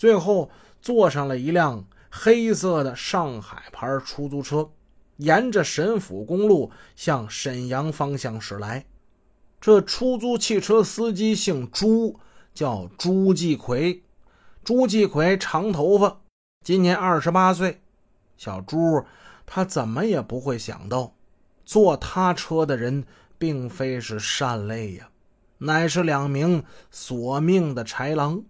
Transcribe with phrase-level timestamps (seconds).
[0.00, 0.50] 最后
[0.80, 4.70] 坐上了一辆黑色的上海牌出租车，
[5.18, 8.86] 沿着沈府公路向沈阳方向驶来。
[9.60, 12.18] 这出租汽车司机姓朱，
[12.54, 14.02] 叫朱继奎。
[14.64, 16.22] 朱继奎长头发，
[16.64, 17.82] 今年二十八岁。
[18.38, 19.04] 小朱
[19.44, 21.12] 他怎么也不会想到，
[21.66, 23.04] 坐他车的人
[23.36, 25.10] 并非是善类呀，
[25.58, 28.42] 乃是两名索命的豺狼。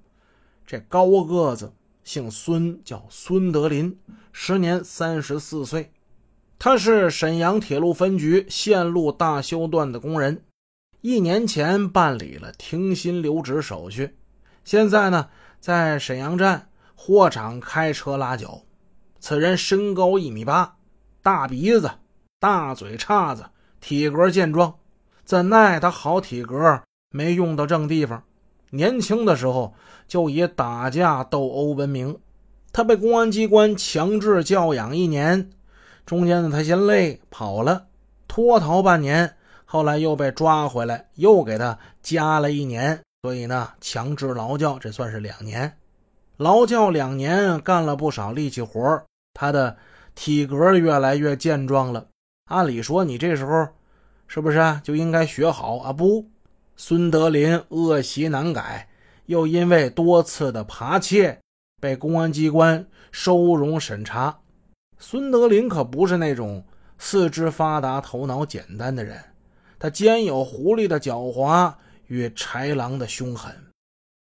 [0.71, 1.73] 这高个子
[2.05, 3.99] 姓孙，叫孙德林，
[4.31, 5.91] 时年三十四岁。
[6.61, 10.45] 他是沈阳铁路分局线路大修段的工人，
[11.01, 14.15] 一年前办理了停薪留职手续，
[14.63, 15.29] 现在呢。
[15.59, 18.63] 在沈阳站货场开车拉脚，
[19.19, 20.77] 此人身高一米八，
[21.21, 21.91] 大鼻子，
[22.39, 23.47] 大嘴叉子，
[23.81, 24.77] 体格健壮。
[25.25, 26.81] 怎奈他好体格
[27.11, 28.23] 没用到正地方，
[28.71, 29.75] 年轻的时候
[30.09, 32.19] 就以打架斗殴闻名。
[32.73, 35.51] 他被公安机关强制教养一年，
[36.07, 37.87] 中间呢他嫌累跑了，
[38.29, 43.01] 脱逃半年，后来又被抓回来，又给他加了一年。
[43.23, 45.77] 所以呢，强制劳教，这算是两年。
[46.37, 49.03] 劳教两年，干了不少力气活
[49.35, 49.77] 他的
[50.15, 52.07] 体格越来越健壮了。
[52.47, 53.69] 按理说，你这时候
[54.27, 55.93] 是不是就应该学好啊？
[55.93, 56.25] 不，
[56.83, 58.89] 孙德林恶习难改，
[59.27, 61.39] 又因为多次的扒窃，
[61.79, 64.35] 被公安机关收容审查。
[64.99, 66.65] 孙德林可不是那种
[66.97, 69.23] 四肢发达、头脑简单的人，
[69.79, 71.71] 他兼有狐狸的狡猾。
[72.07, 73.55] 与豺狼的凶狠，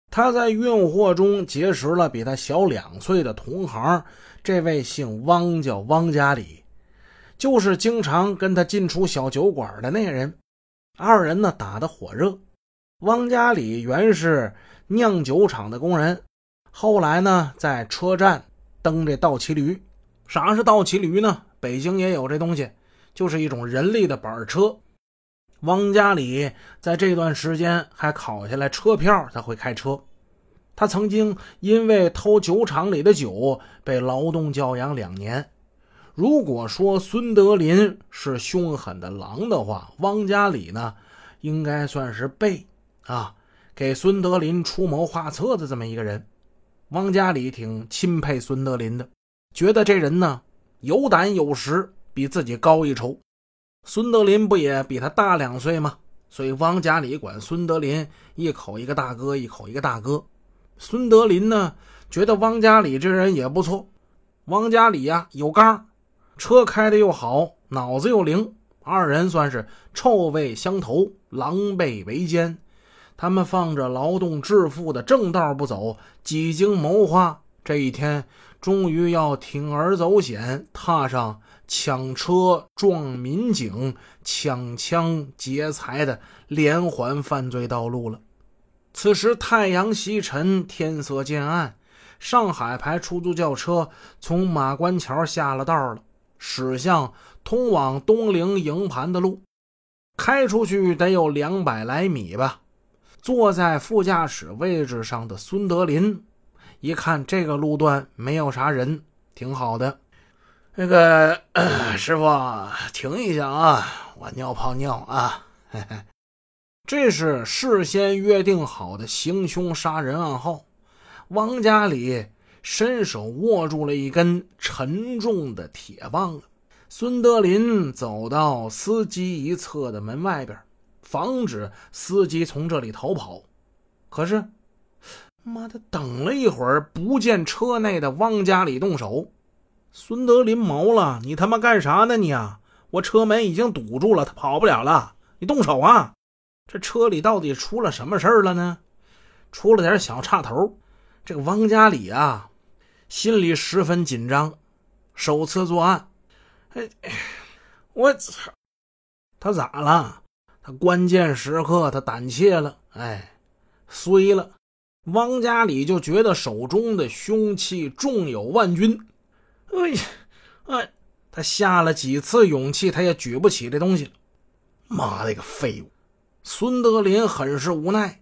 [0.09, 4.03] 他在运货中结识了比他小两岁的同行，
[4.43, 6.63] 这位姓汪，叫汪家里，
[7.37, 10.33] 就是经常跟他进出小酒馆的那人。
[11.01, 12.37] 二人呢打得火热。
[12.99, 14.53] 汪家里原是
[14.87, 16.21] 酿酒厂的工人，
[16.71, 18.43] 后来呢在车站
[18.81, 19.81] 蹬这倒骑驴。
[20.27, 21.43] 啥是倒骑驴呢？
[21.61, 22.71] 北京也有这东西，
[23.13, 24.77] 就是一种人力的板车。
[25.61, 26.51] 汪家里
[26.81, 30.03] 在这段时间还考下来车票，他会开车。
[30.75, 35.49] 他曾经因为偷酒厂里的酒被劳动教养两年。
[36.19, 40.93] 如果说孙德林是凶狠的狼的话，汪家里呢，
[41.39, 42.67] 应该算是背
[43.05, 43.33] 啊，
[43.73, 46.25] 给孙德林出谋划策的这么一个人。
[46.89, 49.07] 汪家里挺钦佩孙德林的，
[49.55, 50.41] 觉得这人呢
[50.81, 53.17] 有胆有识，比自己高一筹。
[53.87, 55.99] 孙德林不也比他大两岁吗？
[56.29, 60.25] 所以汪家里管孙德林一口一个大哥，一口一个大哥。
[60.77, 61.75] 孙德林呢，
[62.09, 63.87] 觉得汪家里这人也不错。
[64.47, 65.85] 汪家里呀有刚，
[66.39, 72.57] 车开的又好，脑子又灵，二人算是臭味相投，狼狈为奸。
[73.17, 78.23] 他们放着劳动致富的正道不走，几经谋划，这一天
[78.61, 81.41] 终于要铤而走险，踏上。
[81.71, 88.21] 抢车撞民警、抢枪劫财的连环犯罪道路了。
[88.91, 91.75] 此时太阳西沉，天色渐暗，
[92.17, 93.89] 上海牌出租轿车
[94.19, 96.01] 从马关桥下了道了，
[96.39, 97.13] 驶向
[97.43, 99.43] 通往东陵营盘的路。
[100.17, 102.61] 开出去得有两百来米吧。
[103.21, 106.25] 坐在副驾驶位置上的孙德林
[106.79, 109.03] 一看这个路段没有啥人，
[109.35, 109.99] 挺好的。
[110.75, 111.41] 那个
[111.97, 112.23] 师傅，
[112.93, 113.85] 停一下啊！
[114.17, 115.45] 我尿泡尿啊！
[115.69, 115.97] 嘿嘿，
[116.85, 120.65] 这是事先约定好的行凶杀人暗号。
[121.27, 122.27] 王家里
[122.61, 126.41] 伸手握住了一根沉重的铁棒。
[126.87, 130.57] 孙德林走到司机一侧的门外边，
[131.01, 133.43] 防止司机从这里逃跑。
[134.09, 134.45] 可是，
[135.43, 139.31] 妈的，等了一会儿，不见车内的汪家里动手。
[139.91, 142.59] 孙德林毛了，你他妈干啥呢你啊！
[142.91, 145.13] 我车门已经堵住了，他跑不了了。
[145.37, 146.13] 你动手啊！
[146.67, 148.79] 这车里到底出了什么事儿了呢？
[149.51, 150.77] 出了点小岔头。
[151.25, 152.49] 这个王家里啊，
[153.07, 154.57] 心里十分紧张，
[155.13, 156.09] 首次作案。
[156.73, 156.89] 哎，
[157.93, 158.51] 我操！
[159.39, 160.23] 他咋了？
[160.61, 163.37] 他关键时刻他胆怯了，哎，
[163.87, 164.51] 衰了。
[165.05, 169.07] 汪家里就觉得手中的凶器重有万钧。
[169.71, 170.01] 哎呀，
[170.65, 170.93] 哎，
[171.31, 174.11] 他下了几次勇气，他也举不起这东西。
[174.87, 175.91] 妈的个废物！
[176.43, 178.21] 孙德林很是无奈，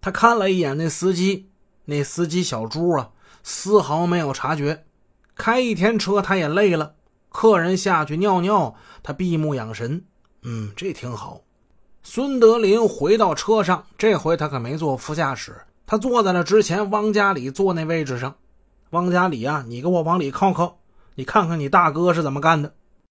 [0.00, 1.50] 他看了一眼那司机，
[1.86, 3.10] 那司机小朱啊，
[3.42, 4.84] 丝毫没有察觉。
[5.36, 6.94] 开一天车他也累了，
[7.28, 10.04] 客人下去尿尿，他闭目养神。
[10.42, 11.40] 嗯，这挺好。
[12.02, 18.36] 孙德林回到车上，这回他可没坐副驾驶，他坐在了之前汪家里坐那位置上。
[18.90, 20.78] 汪家里啊，你给我往里靠靠，
[21.16, 22.74] 你看看你大哥是怎么干的。